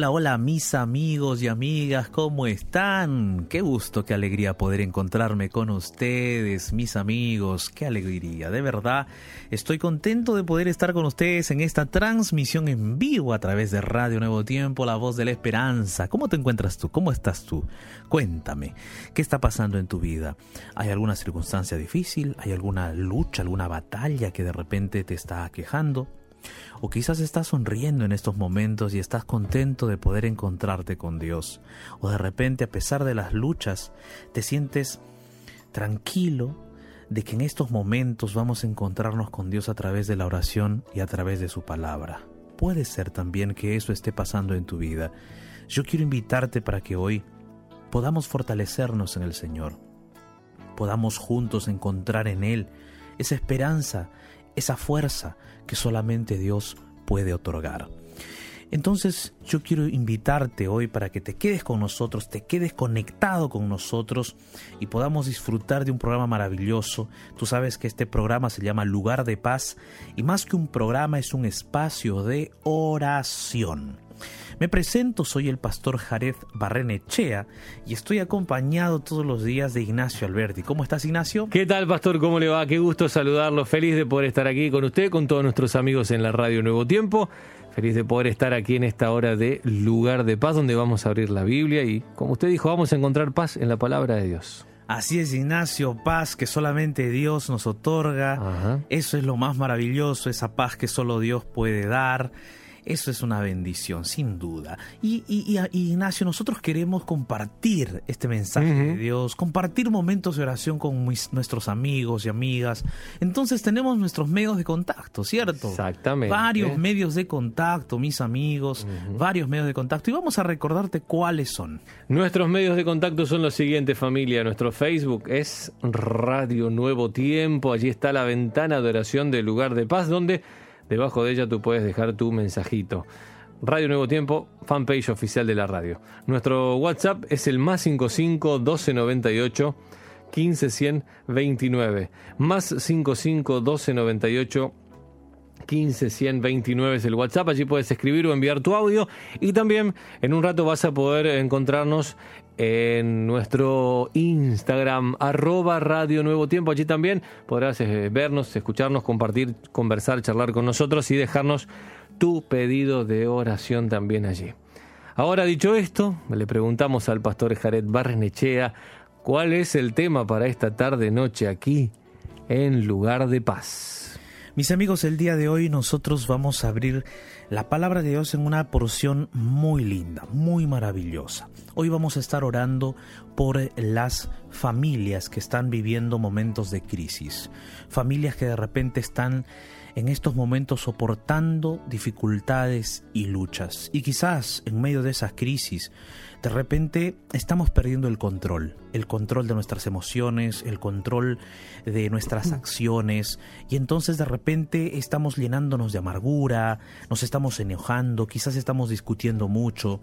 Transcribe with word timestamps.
Hola, 0.00 0.10
hola 0.12 0.38
mis 0.38 0.72
amigos 0.72 1.42
y 1.42 1.48
amigas, 1.48 2.08
¿cómo 2.08 2.46
están? 2.46 3.44
Qué 3.50 3.60
gusto, 3.60 4.06
qué 4.06 4.14
alegría 4.14 4.56
poder 4.56 4.80
encontrarme 4.80 5.50
con 5.50 5.68
ustedes, 5.68 6.72
mis 6.72 6.96
amigos, 6.96 7.68
qué 7.68 7.84
alegría, 7.84 8.50
de 8.50 8.62
verdad. 8.62 9.08
Estoy 9.50 9.76
contento 9.76 10.34
de 10.34 10.42
poder 10.42 10.68
estar 10.68 10.94
con 10.94 11.04
ustedes 11.04 11.50
en 11.50 11.60
esta 11.60 11.84
transmisión 11.84 12.68
en 12.68 12.98
vivo 12.98 13.34
a 13.34 13.40
través 13.40 13.72
de 13.72 13.82
Radio 13.82 14.20
Nuevo 14.20 14.42
Tiempo, 14.42 14.86
la 14.86 14.96
voz 14.96 15.16
de 15.16 15.26
la 15.26 15.32
esperanza. 15.32 16.08
¿Cómo 16.08 16.28
te 16.28 16.36
encuentras 16.36 16.78
tú? 16.78 16.88
¿Cómo 16.88 17.12
estás 17.12 17.44
tú? 17.44 17.66
Cuéntame, 18.08 18.74
¿qué 19.12 19.20
está 19.20 19.38
pasando 19.38 19.76
en 19.76 19.86
tu 19.86 20.00
vida? 20.00 20.34
¿Hay 20.76 20.88
alguna 20.88 21.14
circunstancia 21.14 21.76
difícil? 21.76 22.36
¿Hay 22.38 22.52
alguna 22.52 22.94
lucha, 22.94 23.42
alguna 23.42 23.68
batalla 23.68 24.30
que 24.30 24.44
de 24.44 24.52
repente 24.52 25.04
te 25.04 25.12
está 25.12 25.46
quejando? 25.50 26.08
O 26.80 26.88
quizás 26.88 27.20
estás 27.20 27.48
sonriendo 27.48 28.04
en 28.04 28.12
estos 28.12 28.36
momentos 28.36 28.94
y 28.94 28.98
estás 28.98 29.24
contento 29.24 29.86
de 29.86 29.98
poder 29.98 30.24
encontrarte 30.24 30.96
con 30.96 31.18
Dios. 31.18 31.60
O 32.00 32.08
de 32.08 32.18
repente, 32.18 32.64
a 32.64 32.70
pesar 32.70 33.04
de 33.04 33.14
las 33.14 33.34
luchas, 33.34 33.92
te 34.32 34.42
sientes 34.42 35.00
tranquilo 35.72 36.56
de 37.10 37.22
que 37.22 37.34
en 37.34 37.42
estos 37.42 37.70
momentos 37.70 38.34
vamos 38.34 38.64
a 38.64 38.66
encontrarnos 38.66 39.30
con 39.30 39.50
Dios 39.50 39.68
a 39.68 39.74
través 39.74 40.06
de 40.06 40.16
la 40.16 40.26
oración 40.26 40.84
y 40.94 41.00
a 41.00 41.06
través 41.06 41.40
de 41.40 41.48
su 41.48 41.62
palabra. 41.62 42.26
Puede 42.56 42.84
ser 42.84 43.10
también 43.10 43.54
que 43.54 43.76
eso 43.76 43.92
esté 43.92 44.12
pasando 44.12 44.54
en 44.54 44.64
tu 44.64 44.78
vida. 44.78 45.12
Yo 45.68 45.82
quiero 45.82 46.04
invitarte 46.04 46.62
para 46.62 46.80
que 46.80 46.96
hoy 46.96 47.24
podamos 47.90 48.28
fortalecernos 48.28 49.16
en 49.16 49.24
el 49.24 49.34
Señor, 49.34 49.78
podamos 50.76 51.18
juntos 51.18 51.68
encontrar 51.68 52.28
en 52.28 52.44
Él 52.44 52.68
esa 53.18 53.34
esperanza, 53.34 54.08
esa 54.60 54.76
fuerza 54.76 55.36
que 55.66 55.76
solamente 55.76 56.38
Dios 56.38 56.76
puede 57.04 57.34
otorgar. 57.34 57.88
Entonces 58.70 59.34
yo 59.44 59.62
quiero 59.62 59.88
invitarte 59.88 60.68
hoy 60.68 60.86
para 60.86 61.10
que 61.10 61.20
te 61.20 61.34
quedes 61.34 61.64
con 61.64 61.80
nosotros, 61.80 62.30
te 62.30 62.42
quedes 62.42 62.72
conectado 62.72 63.48
con 63.48 63.68
nosotros 63.68 64.36
y 64.78 64.86
podamos 64.86 65.26
disfrutar 65.26 65.84
de 65.84 65.90
un 65.90 65.98
programa 65.98 66.28
maravilloso. 66.28 67.08
Tú 67.36 67.46
sabes 67.46 67.78
que 67.78 67.88
este 67.88 68.06
programa 68.06 68.48
se 68.48 68.62
llama 68.62 68.84
Lugar 68.84 69.24
de 69.24 69.36
Paz 69.36 69.76
y 70.14 70.22
más 70.22 70.46
que 70.46 70.54
un 70.54 70.68
programa 70.68 71.18
es 71.18 71.34
un 71.34 71.46
espacio 71.46 72.22
de 72.22 72.52
oración. 72.62 73.98
Me 74.60 74.68
presento, 74.68 75.24
soy 75.24 75.48
el 75.48 75.56
pastor 75.56 75.96
Jared 75.96 76.34
Barrenechea 76.52 77.46
y 77.86 77.94
estoy 77.94 78.18
acompañado 78.18 79.00
todos 79.00 79.24
los 79.24 79.42
días 79.42 79.72
de 79.72 79.80
Ignacio 79.80 80.26
Alberti. 80.26 80.62
¿Cómo 80.62 80.82
estás, 80.82 81.06
Ignacio? 81.06 81.48
¿Qué 81.48 81.64
tal, 81.64 81.86
pastor? 81.86 82.18
¿Cómo 82.18 82.38
le 82.38 82.48
va? 82.48 82.66
Qué 82.66 82.78
gusto 82.78 83.08
saludarlo. 83.08 83.64
Feliz 83.64 83.96
de 83.96 84.04
poder 84.04 84.26
estar 84.26 84.46
aquí 84.46 84.70
con 84.70 84.84
usted, 84.84 85.08
con 85.08 85.26
todos 85.26 85.42
nuestros 85.42 85.76
amigos 85.76 86.10
en 86.10 86.22
la 86.22 86.30
radio 86.30 86.62
Nuevo 86.62 86.86
Tiempo. 86.86 87.30
Feliz 87.74 87.94
de 87.94 88.04
poder 88.04 88.26
estar 88.26 88.52
aquí 88.52 88.76
en 88.76 88.84
esta 88.84 89.10
hora 89.12 89.34
de 89.34 89.62
lugar 89.64 90.24
de 90.24 90.36
paz 90.36 90.56
donde 90.56 90.74
vamos 90.74 91.06
a 91.06 91.08
abrir 91.08 91.30
la 91.30 91.42
Biblia 91.42 91.82
y, 91.82 92.04
como 92.14 92.32
usted 92.32 92.48
dijo, 92.48 92.68
vamos 92.68 92.92
a 92.92 92.96
encontrar 92.96 93.32
paz 93.32 93.56
en 93.56 93.66
la 93.70 93.78
palabra 93.78 94.16
de 94.16 94.26
Dios. 94.26 94.66
Así 94.88 95.20
es, 95.20 95.32
Ignacio, 95.32 95.96
paz 96.04 96.36
que 96.36 96.44
solamente 96.44 97.08
Dios 97.08 97.48
nos 97.48 97.66
otorga. 97.66 98.82
Eso 98.90 99.16
es 99.16 99.24
lo 99.24 99.38
más 99.38 99.56
maravilloso, 99.56 100.28
esa 100.28 100.54
paz 100.54 100.76
que 100.76 100.86
solo 100.86 101.18
Dios 101.18 101.46
puede 101.46 101.86
dar. 101.86 102.32
Eso 102.84 103.10
es 103.10 103.22
una 103.22 103.40
bendición, 103.40 104.04
sin 104.04 104.38
duda. 104.38 104.78
Y, 105.02 105.22
Ignacio, 105.72 106.24
nosotros 106.24 106.60
queremos 106.60 107.04
compartir 107.04 108.02
este 108.06 108.28
mensaje 108.28 108.72
de 108.72 108.96
Dios, 108.96 109.36
compartir 109.36 109.90
momentos 109.90 110.36
de 110.36 110.42
oración 110.42 110.78
con 110.78 111.04
nuestros 111.04 111.68
amigos 111.68 112.26
y 112.26 112.28
amigas. 112.28 112.84
Entonces 113.20 113.62
tenemos 113.62 113.98
nuestros 113.98 114.28
medios 114.28 114.56
de 114.56 114.64
contacto, 114.64 115.24
¿cierto? 115.24 115.68
Exactamente. 115.68 116.34
Varios 116.34 116.76
medios 116.78 117.14
de 117.14 117.26
contacto, 117.26 117.98
mis 117.98 118.20
amigos, 118.20 118.86
varios 119.16 119.48
medios 119.48 119.66
de 119.66 119.74
contacto. 119.74 120.10
Y 120.10 120.12
vamos 120.12 120.38
a 120.38 120.42
recordarte 120.42 121.00
cuáles 121.00 121.50
son. 121.50 121.80
Nuestros 122.08 122.48
medios 122.48 122.76
de 122.76 122.84
contacto 122.84 123.26
son 123.26 123.42
los 123.42 123.54
siguientes, 123.54 123.98
familia. 123.98 124.42
Nuestro 124.44 124.72
Facebook 124.72 125.24
es 125.28 125.72
Radio 125.82 126.70
Nuevo 126.70 127.10
Tiempo. 127.10 127.72
Allí 127.72 127.88
está 127.88 128.12
la 128.12 128.24
ventana 128.24 128.80
de 128.80 128.88
oración 128.88 129.30
del 129.30 129.46
lugar 129.46 129.74
de 129.74 129.86
paz, 129.86 130.08
donde 130.08 130.42
Debajo 130.90 131.24
de 131.24 131.32
ella 131.32 131.48
tú 131.48 131.62
puedes 131.62 131.84
dejar 131.84 132.14
tu 132.14 132.32
mensajito. 132.32 133.06
Radio 133.62 133.88
Nuevo 133.88 134.08
Tiempo, 134.08 134.48
fanpage 134.66 135.08
oficial 135.08 135.46
de 135.46 135.54
la 135.54 135.66
radio. 135.66 136.00
Nuestro 136.26 136.76
WhatsApp 136.76 137.24
es 137.28 137.46
el 137.46 137.58
más 137.58 137.82
55 137.82 138.58
1298 138.58 139.74
15 140.32 141.02
29. 141.28 142.10
Más 142.38 142.74
55 142.76 143.60
1298 143.60 144.72
15 145.70 146.10
129 146.10 146.96
es 146.96 147.04
el 147.04 147.14
WhatsApp, 147.14 147.48
allí 147.48 147.64
puedes 147.64 147.88
escribir 147.88 148.26
o 148.26 148.32
enviar 148.32 148.60
tu 148.60 148.74
audio 148.74 149.06
y 149.38 149.52
también 149.52 149.94
en 150.20 150.34
un 150.34 150.42
rato 150.42 150.64
vas 150.64 150.84
a 150.84 150.90
poder 150.90 151.26
encontrarnos 151.26 152.16
en 152.58 153.28
nuestro 153.28 154.10
Instagram, 154.14 155.14
arroba 155.20 155.78
Radio 155.78 156.24
Nuevo 156.24 156.48
Tiempo. 156.48 156.72
Allí 156.72 156.84
también 156.84 157.22
podrás 157.46 157.80
eh, 157.80 158.08
vernos, 158.10 158.56
escucharnos, 158.56 159.04
compartir, 159.04 159.54
conversar, 159.70 160.20
charlar 160.22 160.50
con 160.50 160.64
nosotros 160.64 161.08
y 161.12 161.16
dejarnos 161.16 161.68
tu 162.18 162.42
pedido 162.42 163.04
de 163.04 163.28
oración 163.28 163.88
también 163.88 164.26
allí. 164.26 164.52
Ahora 165.14 165.44
dicho 165.44 165.76
esto, 165.76 166.16
le 166.34 166.48
preguntamos 166.48 167.08
al 167.08 167.20
pastor 167.20 167.54
Jared 167.54 167.84
Barrenechea 167.86 168.74
cuál 169.22 169.52
es 169.52 169.76
el 169.76 169.94
tema 169.94 170.26
para 170.26 170.48
esta 170.48 170.74
tarde 170.74 171.12
noche 171.12 171.46
aquí 171.46 171.92
en 172.48 172.88
Lugar 172.88 173.28
de 173.28 173.40
Paz. 173.40 173.99
Mis 174.60 174.70
amigos, 174.72 175.04
el 175.04 175.16
día 175.16 175.36
de 175.36 175.48
hoy 175.48 175.70
nosotros 175.70 176.26
vamos 176.26 176.64
a 176.64 176.68
abrir 176.68 177.06
la 177.48 177.70
palabra 177.70 178.02
de 178.02 178.10
Dios 178.10 178.34
en 178.34 178.44
una 178.44 178.70
porción 178.70 179.30
muy 179.32 179.82
linda, 179.84 180.26
muy 180.32 180.66
maravillosa. 180.66 181.48
Hoy 181.74 181.88
vamos 181.88 182.18
a 182.18 182.20
estar 182.20 182.44
orando 182.44 182.94
por 183.36 183.70
las 183.80 184.28
familias 184.50 185.30
que 185.30 185.40
están 185.40 185.70
viviendo 185.70 186.18
momentos 186.18 186.70
de 186.70 186.82
crisis, 186.82 187.50
familias 187.88 188.36
que 188.36 188.44
de 188.44 188.56
repente 188.56 189.00
están 189.00 189.46
en 189.94 190.08
estos 190.08 190.34
momentos 190.34 190.82
soportando 190.82 191.82
dificultades 191.88 193.02
y 193.14 193.28
luchas. 193.28 193.88
Y 193.94 194.02
quizás 194.02 194.62
en 194.66 194.78
medio 194.78 195.02
de 195.02 195.12
esas 195.12 195.32
crisis, 195.32 195.90
de 196.42 196.48
repente 196.48 197.16
estamos 197.32 197.70
perdiendo 197.70 198.08
el 198.08 198.16
control, 198.16 198.76
el 198.92 199.06
control 199.06 199.46
de 199.46 199.54
nuestras 199.54 199.86
emociones, 199.86 200.64
el 200.66 200.80
control 200.80 201.38
de 201.84 202.08
nuestras 202.08 202.52
acciones, 202.52 203.38
y 203.68 203.76
entonces 203.76 204.16
de 204.16 204.24
repente 204.24 204.96
estamos 204.98 205.36
llenándonos 205.36 205.92
de 205.92 205.98
amargura, 205.98 206.78
nos 207.10 207.22
estamos 207.22 207.60
enojando, 207.60 208.26
quizás 208.26 208.56
estamos 208.56 208.88
discutiendo 208.88 209.48
mucho, 209.48 210.00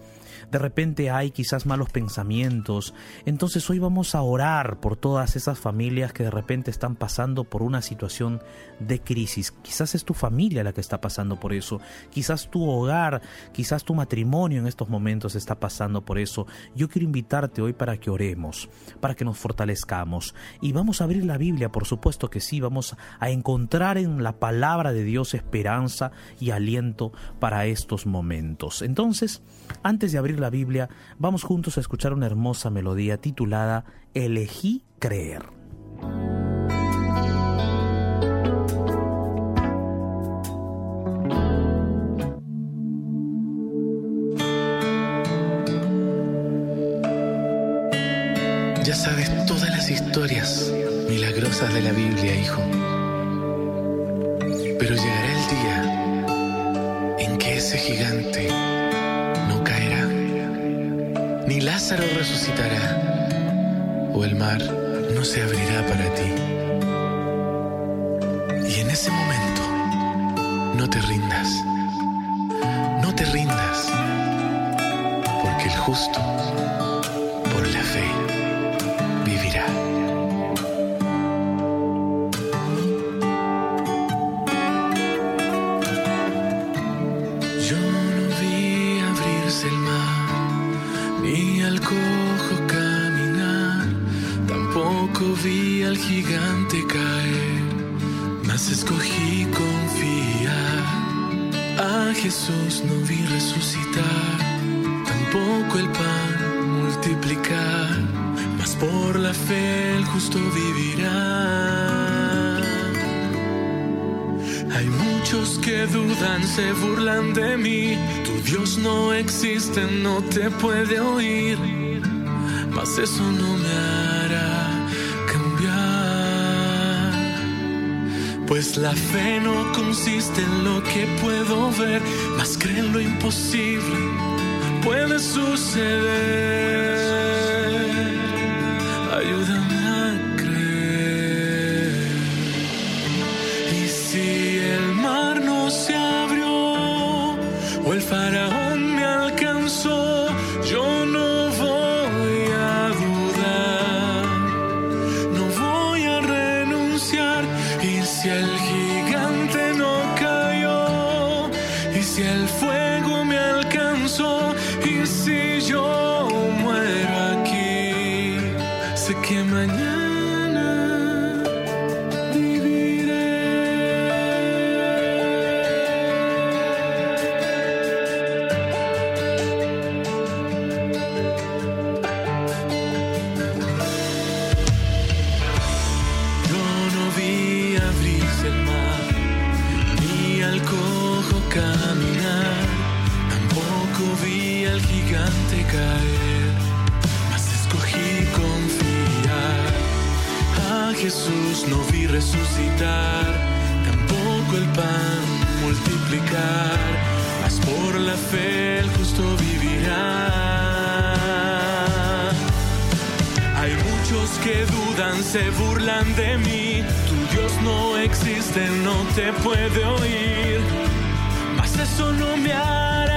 de 0.51 0.59
repente 0.59 1.09
hay 1.09 1.31
quizás 1.31 1.65
malos 1.65 1.89
pensamientos. 1.89 2.93
Entonces 3.25 3.67
hoy 3.69 3.79
vamos 3.79 4.13
a 4.13 4.21
orar 4.21 4.79
por 4.79 4.95
todas 4.95 5.35
esas 5.35 5.59
familias 5.59 6.13
que 6.13 6.23
de 6.23 6.31
repente 6.31 6.69
están 6.69 6.95
pasando 6.95 7.45
por 7.45 7.63
una 7.63 7.81
situación 7.81 8.41
de 8.79 9.01
crisis. 9.01 9.51
Quizás 9.63 9.95
es 9.95 10.05
tu 10.05 10.13
familia 10.13 10.63
la 10.63 10.73
que 10.73 10.81
está 10.81 11.01
pasando 11.01 11.39
por 11.39 11.53
eso, 11.53 11.81
quizás 12.11 12.49
tu 12.49 12.69
hogar, 12.69 13.21
quizás 13.53 13.83
tu 13.83 13.95
matrimonio 13.95 14.59
en 14.59 14.67
estos 14.67 14.89
momentos 14.89 15.35
está 15.35 15.59
pasando 15.59 16.05
por 16.05 16.19
eso. 16.19 16.26
Yo 16.75 16.89
quiero 16.89 17.05
invitarte 17.05 17.61
hoy 17.61 17.73
para 17.73 17.97
que 17.97 18.09
oremos, 18.09 18.69
para 18.99 19.15
que 19.15 19.25
nos 19.25 19.37
fortalezcamos 19.37 20.35
y 20.61 20.71
vamos 20.71 21.01
a 21.01 21.05
abrir 21.05 21.25
la 21.25 21.37
Biblia, 21.37 21.71
por 21.71 21.85
supuesto 21.85 22.29
que 22.29 22.39
sí, 22.39 22.59
vamos 22.59 22.95
a 23.19 23.29
encontrar 23.29 23.97
en 23.97 24.23
la 24.23 24.33
palabra 24.33 24.93
de 24.93 25.03
Dios 25.03 25.33
esperanza 25.33 26.11
y 26.39 26.51
aliento 26.51 27.11
para 27.39 27.65
estos 27.65 28.05
momentos. 28.05 28.81
Entonces, 28.81 29.41
antes 29.83 30.11
de 30.11 30.17
abrir 30.17 30.39
la 30.39 30.49
Biblia, 30.49 30.89
vamos 31.17 31.43
juntos 31.43 31.77
a 31.77 31.81
escuchar 31.81 32.13
una 32.13 32.25
hermosa 32.25 32.69
melodía 32.69 33.17
titulada 33.17 33.85
Elegí 34.13 34.83
creer. 34.99 35.43
Ya 48.87 48.95
sabes 48.95 49.29
todas 49.45 49.69
las 49.69 49.91
historias 49.91 50.71
milagrosas 51.09 51.73
de 51.73 51.81
la 51.81 51.91
Biblia, 51.91 52.33
hijo. 52.33 52.61
Pero 54.79 54.95
llegará 54.95 55.31
el 55.33 55.47
día 55.57 57.17
en 57.19 57.37
que 57.37 57.57
ese 57.57 57.77
gigante 57.79 58.47
no 59.49 59.61
caerá, 59.61 60.05
ni 61.47 61.59
Lázaro 61.59 62.05
resucitará, 62.17 64.09
o 64.13 64.23
el 64.23 64.37
mar 64.37 64.61
no 65.13 65.25
se 65.25 65.43
abrirá 65.43 65.85
para 65.85 66.05
ti. 66.15 66.31
Y 68.73 68.79
en 68.79 68.89
ese 68.89 69.11
momento, 69.11 69.63
no 70.77 70.89
te 70.89 71.01
rindas, 71.01 71.49
Por 108.79 109.17
la 109.19 109.33
fe 109.33 109.95
el 109.95 110.05
justo 110.05 110.37
vivirá. 110.37 111.07
Hay 114.75 114.85
muchos 114.85 115.57
que 115.59 115.87
dudan, 115.87 116.43
se 116.43 116.71
burlan 116.73 117.33
de 117.33 117.57
mí. 117.57 117.97
Tu 118.25 118.33
Dios 118.51 118.77
no 118.77 119.13
existe, 119.13 119.81
no 120.03 120.21
te 120.21 120.51
puede 120.51 120.99
oír. 120.99 121.57
Mas 122.71 122.97
eso 122.97 123.23
no 123.23 123.57
me 123.57 123.71
hará 123.71 124.87
cambiar. 125.33 127.13
Pues 128.45 128.77
la 128.77 128.93
fe 128.93 129.39
no 129.39 129.71
consiste 129.73 130.41
en 130.41 130.63
lo 130.63 130.83
que 130.83 131.07
puedo 131.21 131.71
ver, 131.71 132.01
mas 132.37 132.57
creen 132.57 132.93
lo 132.93 133.01
imposible 133.01 133.97
puede 134.87 135.19
suceder. 135.19 136.96
Ayúdame 139.19 139.79
a 139.99 140.35
creer. 140.37 141.91
Y 143.79 143.87
si 143.87 144.59
el 144.59 144.93
mar 144.93 145.41
no 145.41 145.71
se 145.71 145.95
abrió, 145.95 146.53
o 147.83 147.93
el 147.93 148.01
faraón 148.01 148.95
me 148.95 149.03
alcanzó, 149.03 150.27
yo 150.71 150.85
no 151.15 151.49
voy 151.63 152.39
a 152.75 152.89
dudar. 153.01 154.25
No 155.35 155.43
voy 155.63 156.01
a 156.05 156.19
renunciar, 156.21 157.43
y 157.81 157.93
si 158.05 158.29
el 158.29 158.51
gigante 158.69 159.73
no 159.81 159.93
cayó, 160.23 161.49
y 161.99 162.03
si 162.03 162.21
el 162.21 162.47
fuego 162.59 163.25
me 163.25 163.39
alcanzó, 163.39 164.53
y 164.85 165.07
si 165.07 165.61
yo 165.61 165.81
no. 165.81 166.06
when 169.57 169.79
you 169.79 169.86
tampoco 202.77 204.57
el 204.57 204.65
pan 204.69 205.21
multiplicar, 205.63 206.77
mas 207.41 207.59
por 207.59 207.99
la 207.99 208.13
fe 208.13 208.79
el 208.79 208.89
justo 208.91 209.23
vivirá. 209.37 210.27
Hay 213.55 213.73
muchos 213.73 214.29
que 214.43 214.65
dudan, 214.65 215.23
se 215.23 215.49
burlan 215.51 216.15
de 216.15 216.37
mí, 216.37 216.83
tu 217.07 217.35
Dios 217.35 217.51
no 217.63 217.97
existe, 217.97 218.67
no 218.83 218.95
te 219.15 219.33
puede 219.43 219.85
oír, 219.85 220.61
mas 221.57 221.77
eso 221.77 222.11
no 222.13 222.37
me 222.37 222.53
hará 222.53 223.16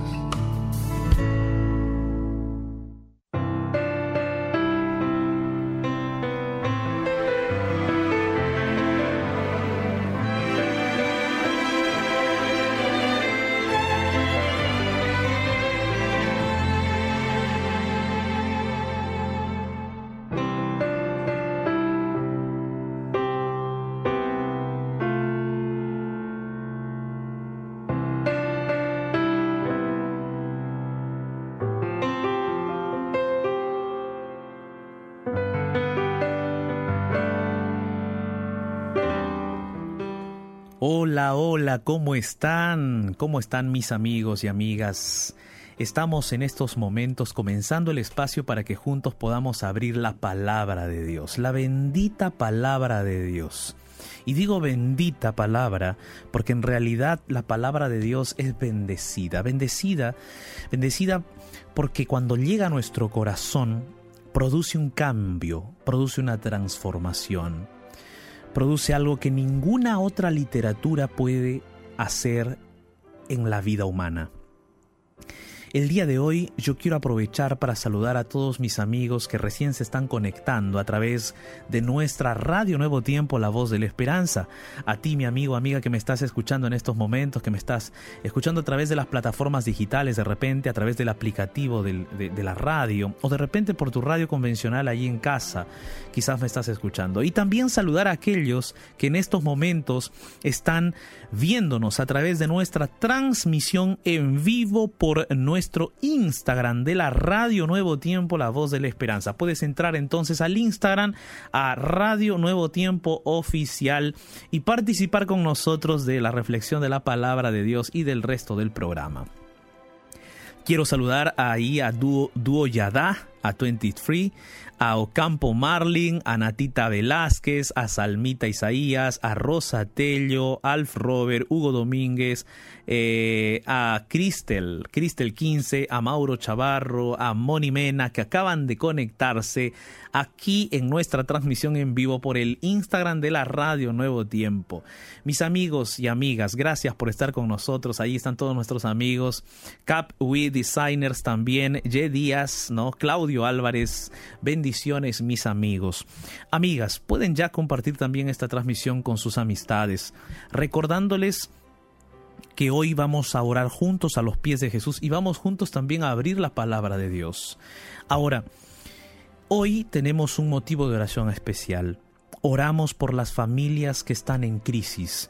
Hola, 40.83 41.35
hola, 41.35 41.77
¿cómo 41.77 42.15
están? 42.15 43.13
¿Cómo 43.15 43.39
están 43.39 43.71
mis 43.71 43.91
amigos 43.91 44.43
y 44.43 44.47
amigas? 44.47 45.35
Estamos 45.77 46.33
en 46.33 46.41
estos 46.41 46.75
momentos 46.75 47.33
comenzando 47.33 47.91
el 47.91 47.99
espacio 47.99 48.47
para 48.47 48.63
que 48.63 48.73
juntos 48.73 49.13
podamos 49.13 49.61
abrir 49.61 49.95
la 49.95 50.13
palabra 50.13 50.87
de 50.87 51.05
Dios, 51.05 51.37
la 51.37 51.51
bendita 51.51 52.31
palabra 52.31 53.03
de 53.03 53.23
Dios. 53.27 53.75
Y 54.25 54.33
digo 54.33 54.59
bendita 54.59 55.35
palabra 55.35 55.97
porque 56.31 56.51
en 56.51 56.63
realidad 56.63 57.19
la 57.27 57.43
palabra 57.43 57.87
de 57.87 57.99
Dios 57.99 58.33
es 58.39 58.57
bendecida, 58.57 59.43
bendecida, 59.43 60.15
bendecida 60.71 61.21
porque 61.75 62.07
cuando 62.07 62.37
llega 62.37 62.65
a 62.65 62.71
nuestro 62.71 63.09
corazón 63.09 63.83
produce 64.33 64.79
un 64.79 64.89
cambio, 64.89 65.75
produce 65.85 66.21
una 66.21 66.39
transformación 66.39 67.67
produce 68.53 68.93
algo 68.93 69.17
que 69.17 69.31
ninguna 69.31 69.99
otra 69.99 70.31
literatura 70.31 71.07
puede 71.07 71.61
hacer 71.97 72.57
en 73.29 73.49
la 73.49 73.61
vida 73.61 73.85
humana. 73.85 74.29
El 75.73 75.87
día 75.87 76.05
de 76.05 76.19
hoy 76.19 76.51
yo 76.57 76.75
quiero 76.75 76.97
aprovechar 76.97 77.57
para 77.57 77.77
saludar 77.77 78.17
a 78.17 78.25
todos 78.25 78.59
mis 78.59 78.77
amigos 78.77 79.29
que 79.29 79.37
recién 79.37 79.73
se 79.73 79.83
están 79.83 80.09
conectando 80.09 80.79
a 80.79 80.83
través 80.83 81.33
de 81.69 81.81
nuestra 81.81 82.33
radio 82.33 82.77
Nuevo 82.77 83.01
Tiempo, 83.01 83.39
La 83.39 83.47
Voz 83.47 83.69
de 83.69 83.79
la 83.79 83.85
Esperanza. 83.85 84.49
A 84.85 84.97
ti, 84.97 85.15
mi 85.15 85.23
amigo, 85.23 85.55
amiga 85.55 85.79
que 85.79 85.89
me 85.89 85.97
estás 85.97 86.23
escuchando 86.23 86.67
en 86.67 86.73
estos 86.73 86.97
momentos, 86.97 87.41
que 87.41 87.51
me 87.51 87.57
estás 87.57 87.93
escuchando 88.21 88.59
a 88.59 88.65
través 88.65 88.89
de 88.89 88.97
las 88.97 89.05
plataformas 89.05 89.63
digitales, 89.63 90.17
de 90.17 90.25
repente 90.25 90.67
a 90.67 90.73
través 90.73 90.97
del 90.97 91.07
aplicativo 91.07 91.83
de, 91.83 92.05
de 92.17 92.43
la 92.43 92.53
radio 92.53 93.15
o 93.21 93.29
de 93.29 93.37
repente 93.37 93.73
por 93.73 93.91
tu 93.91 94.01
radio 94.01 94.27
convencional 94.27 94.89
allí 94.89 95.07
en 95.07 95.19
casa, 95.19 95.67
quizás 96.11 96.41
me 96.41 96.47
estás 96.47 96.67
escuchando. 96.67 97.23
Y 97.23 97.31
también 97.31 97.69
saludar 97.69 98.09
a 98.09 98.11
aquellos 98.11 98.75
que 98.97 99.07
en 99.07 99.15
estos 99.15 99.41
momentos 99.41 100.11
están 100.43 100.95
viéndonos 101.31 102.01
a 102.01 102.05
través 102.05 102.39
de 102.39 102.47
nuestra 102.47 102.87
transmisión 102.87 103.99
en 104.03 104.43
vivo 104.43 104.89
por 104.89 105.33
nuestra 105.33 105.60
nuestro 105.61 105.93
Instagram 106.01 106.83
de 106.83 106.95
la 106.95 107.11
Radio 107.11 107.67
Nuevo 107.67 107.99
Tiempo, 107.99 108.39
La 108.39 108.49
Voz 108.49 108.71
de 108.71 108.79
la 108.79 108.87
Esperanza. 108.87 109.37
Puedes 109.37 109.61
entrar 109.61 109.95
entonces 109.95 110.41
al 110.41 110.57
Instagram, 110.57 111.13
a 111.51 111.75
Radio 111.75 112.39
Nuevo 112.39 112.71
Tiempo 112.71 113.21
Oficial 113.25 114.15
y 114.49 114.61
participar 114.61 115.27
con 115.27 115.43
nosotros 115.43 116.07
de 116.07 116.19
la 116.19 116.31
reflexión 116.31 116.81
de 116.81 116.89
la 116.89 117.03
palabra 117.03 117.51
de 117.51 117.61
Dios 117.61 117.91
y 117.93 118.01
del 118.01 118.23
resto 118.23 118.55
del 118.55 118.71
programa. 118.71 119.25
Quiero 120.65 120.83
saludar 120.83 121.35
ahí 121.37 121.79
a 121.79 121.91
Duo 121.91 122.65
Yada, 122.65 123.27
a 123.41 123.53
23, 123.53 124.31
a 124.79 124.97
Ocampo 124.97 125.53
Marlin, 125.53 126.21
a 126.25 126.37
Natita 126.37 126.89
Velázquez, 126.89 127.71
a 127.75 127.87
Salmita 127.87 128.47
Isaías, 128.47 129.19
a 129.21 129.35
Rosa 129.35 129.85
Tello, 129.85 130.59
Alf 130.63 130.97
Robert, 130.97 131.45
Hugo 131.49 131.71
Domínguez, 131.71 132.47
eh, 132.87 133.61
a 133.67 134.05
Cristel, 134.07 134.87
Cristel 134.91 135.33
15, 135.33 135.87
a 135.89 136.01
Mauro 136.01 136.35
Chavarro, 136.35 137.19
a 137.19 137.33
Moni 137.33 137.71
Mena, 137.71 138.11
que 138.11 138.21
acaban 138.21 138.67
de 138.67 138.77
conectarse 138.77 139.73
aquí 140.11 140.67
en 140.71 140.89
nuestra 140.89 141.23
transmisión 141.23 141.77
en 141.77 141.95
vivo 141.95 142.19
por 142.19 142.37
el 142.37 142.57
Instagram 142.61 143.21
de 143.21 143.31
la 143.31 143.45
Radio 143.45 143.93
Nuevo 143.93 144.25
Tiempo. 144.25 144.83
Mis 145.23 145.41
amigos 145.41 145.99
y 145.99 146.07
amigas, 146.07 146.55
gracias 146.55 146.95
por 146.95 147.07
estar 147.07 147.31
con 147.31 147.47
nosotros. 147.47 147.99
Ahí 147.99 148.15
están 148.15 148.35
todos 148.35 148.55
nuestros 148.55 148.83
amigos. 148.83 149.43
Cap 149.85 150.11
We 150.19 150.49
Designers 150.49 151.23
también, 151.23 151.81
Ye 151.83 152.09
Díaz, 152.09 152.71
¿no? 152.71 152.91
Claudio 152.91 153.30
Álvarez, 153.39 154.11
bendiciones 154.41 155.21
mis 155.21 155.45
amigos. 155.45 156.05
Amigas, 156.51 156.99
pueden 156.99 157.35
ya 157.35 157.49
compartir 157.49 157.97
también 157.97 158.29
esta 158.29 158.47
transmisión 158.47 159.01
con 159.01 159.17
sus 159.17 159.37
amistades, 159.37 160.13
recordándoles 160.51 161.49
que 162.55 162.71
hoy 162.71 162.93
vamos 162.93 163.35
a 163.35 163.41
orar 163.41 163.69
juntos 163.69 164.17
a 164.17 164.21
los 164.21 164.37
pies 164.37 164.59
de 164.59 164.69
Jesús 164.69 164.99
y 165.01 165.09
vamos 165.09 165.37
juntos 165.37 165.71
también 165.71 166.03
a 166.03 166.11
abrir 166.11 166.39
la 166.39 166.53
palabra 166.53 166.97
de 166.97 167.09
Dios. 167.09 167.57
Ahora, 168.07 168.43
hoy 169.47 169.83
tenemos 169.85 170.37
un 170.37 170.49
motivo 170.49 170.89
de 170.89 170.97
oración 170.97 171.29
especial. 171.29 171.99
Oramos 172.41 172.93
por 172.93 173.13
las 173.13 173.33
familias 173.33 174.03
que 174.03 174.13
están 174.13 174.43
en 174.43 174.59
crisis. 174.59 175.29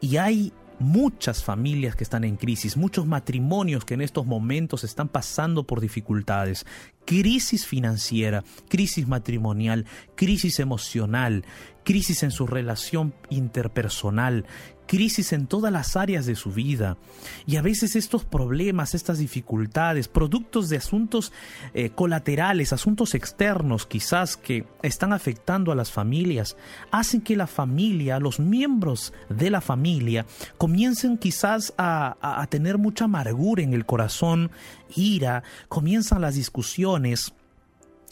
Y 0.00 0.16
hay 0.16 0.52
muchas 0.78 1.44
familias 1.44 1.96
que 1.96 2.04
están 2.04 2.24
en 2.24 2.36
crisis, 2.36 2.76
muchos 2.76 3.06
matrimonios 3.06 3.84
que 3.84 3.94
en 3.94 4.00
estos 4.00 4.26
momentos 4.26 4.84
están 4.84 5.08
pasando 5.08 5.64
por 5.64 5.80
dificultades, 5.80 6.66
crisis 7.04 7.66
financiera, 7.66 8.44
crisis 8.68 9.06
matrimonial, 9.06 9.86
crisis 10.14 10.60
emocional, 10.60 11.44
crisis 11.84 12.22
en 12.22 12.30
su 12.30 12.46
relación 12.46 13.14
interpersonal, 13.30 14.46
crisis 14.92 15.32
en 15.32 15.46
todas 15.46 15.72
las 15.72 15.96
áreas 15.96 16.26
de 16.26 16.36
su 16.36 16.52
vida. 16.52 16.98
Y 17.46 17.56
a 17.56 17.62
veces 17.62 17.96
estos 17.96 18.26
problemas, 18.26 18.94
estas 18.94 19.16
dificultades, 19.16 20.06
productos 20.06 20.68
de 20.68 20.76
asuntos 20.76 21.32
eh, 21.72 21.88
colaterales, 21.88 22.74
asuntos 22.74 23.14
externos 23.14 23.86
quizás 23.86 24.36
que 24.36 24.66
están 24.82 25.14
afectando 25.14 25.72
a 25.72 25.74
las 25.74 25.90
familias, 25.90 26.58
hacen 26.90 27.22
que 27.22 27.36
la 27.36 27.46
familia, 27.46 28.18
los 28.18 28.38
miembros 28.38 29.14
de 29.30 29.48
la 29.48 29.62
familia, 29.62 30.26
comiencen 30.58 31.16
quizás 31.16 31.72
a, 31.78 32.18
a 32.20 32.46
tener 32.48 32.76
mucha 32.76 33.06
amargura 33.06 33.62
en 33.62 33.72
el 33.72 33.86
corazón, 33.86 34.50
ira, 34.94 35.42
comienzan 35.70 36.20
las 36.20 36.34
discusiones 36.34 37.32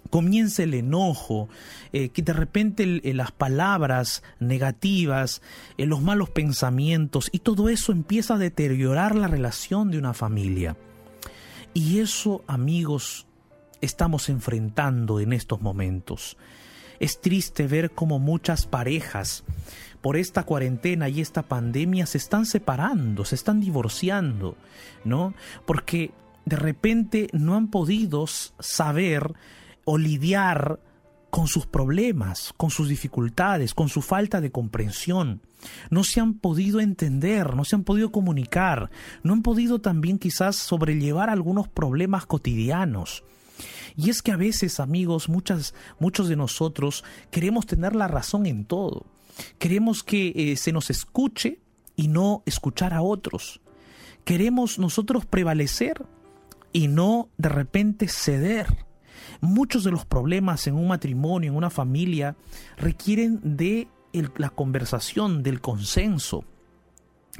comienza 0.08 0.62
el 0.62 0.74
enojo, 0.74 1.48
eh, 1.92 2.08
que 2.08 2.22
de 2.22 2.32
repente 2.32 2.86
las 3.14 3.32
palabras 3.32 4.22
negativas, 4.38 5.42
eh, 5.76 5.86
los 5.86 6.00
malos 6.00 6.30
pensamientos 6.30 7.28
y 7.32 7.40
todo 7.40 7.68
eso 7.68 7.92
empieza 7.92 8.34
a 8.34 8.38
deteriorar 8.38 9.14
la 9.14 9.28
relación 9.28 9.90
de 9.90 9.98
una 9.98 10.14
familia. 10.14 10.76
Y 11.74 12.00
eso, 12.00 12.42
amigos, 12.46 13.26
estamos 13.80 14.28
enfrentando 14.28 15.20
en 15.20 15.32
estos 15.32 15.60
momentos. 15.60 16.36
Es 16.98 17.20
triste 17.20 17.66
ver 17.66 17.92
cómo 17.92 18.18
muchas 18.18 18.66
parejas 18.66 19.44
por 20.00 20.16
esta 20.16 20.44
cuarentena 20.44 21.08
y 21.08 21.20
esta 21.20 21.42
pandemia 21.42 22.06
se 22.06 22.18
están 22.18 22.46
separando, 22.46 23.24
se 23.24 23.34
están 23.34 23.60
divorciando, 23.60 24.56
¿no? 25.04 25.34
Porque 25.66 26.10
de 26.44 26.56
repente 26.56 27.28
no 27.32 27.54
han 27.56 27.68
podido 27.68 28.26
saber 28.26 29.34
o 29.84 29.98
lidiar 29.98 30.80
con 31.30 31.46
sus 31.46 31.66
problemas, 31.66 32.52
con 32.56 32.70
sus 32.70 32.88
dificultades, 32.88 33.72
con 33.72 33.88
su 33.88 34.02
falta 34.02 34.40
de 34.40 34.50
comprensión. 34.50 35.40
No 35.90 36.04
se 36.04 36.20
han 36.20 36.34
podido 36.34 36.80
entender, 36.80 37.54
no 37.54 37.64
se 37.64 37.76
han 37.76 37.84
podido 37.84 38.10
comunicar, 38.10 38.90
no 39.22 39.32
han 39.32 39.42
podido 39.42 39.80
también 39.80 40.18
quizás 40.18 40.56
sobrellevar 40.56 41.30
algunos 41.30 41.68
problemas 41.68 42.26
cotidianos. 42.26 43.24
Y 43.96 44.10
es 44.10 44.22
que 44.22 44.32
a 44.32 44.36
veces, 44.36 44.80
amigos, 44.80 45.28
muchas, 45.28 45.74
muchos 45.98 46.28
de 46.28 46.36
nosotros 46.36 47.04
queremos 47.30 47.66
tener 47.66 47.94
la 47.94 48.08
razón 48.08 48.46
en 48.46 48.64
todo. 48.64 49.06
Queremos 49.58 50.02
que 50.02 50.32
eh, 50.34 50.56
se 50.56 50.72
nos 50.72 50.90
escuche 50.90 51.60
y 51.96 52.08
no 52.08 52.42
escuchar 52.46 52.94
a 52.94 53.02
otros. 53.02 53.60
Queremos 54.24 54.78
nosotros 54.78 55.26
prevalecer 55.26 56.04
y 56.72 56.88
no 56.88 57.28
de 57.36 57.48
repente 57.48 58.08
ceder. 58.08 58.89
Muchos 59.40 59.84
de 59.84 59.90
los 59.90 60.04
problemas 60.04 60.66
en 60.66 60.74
un 60.74 60.88
matrimonio, 60.88 61.50
en 61.50 61.56
una 61.56 61.70
familia, 61.70 62.36
requieren 62.76 63.40
de 63.42 63.88
la 64.36 64.50
conversación, 64.50 65.42
del 65.42 65.60
consenso. 65.60 66.44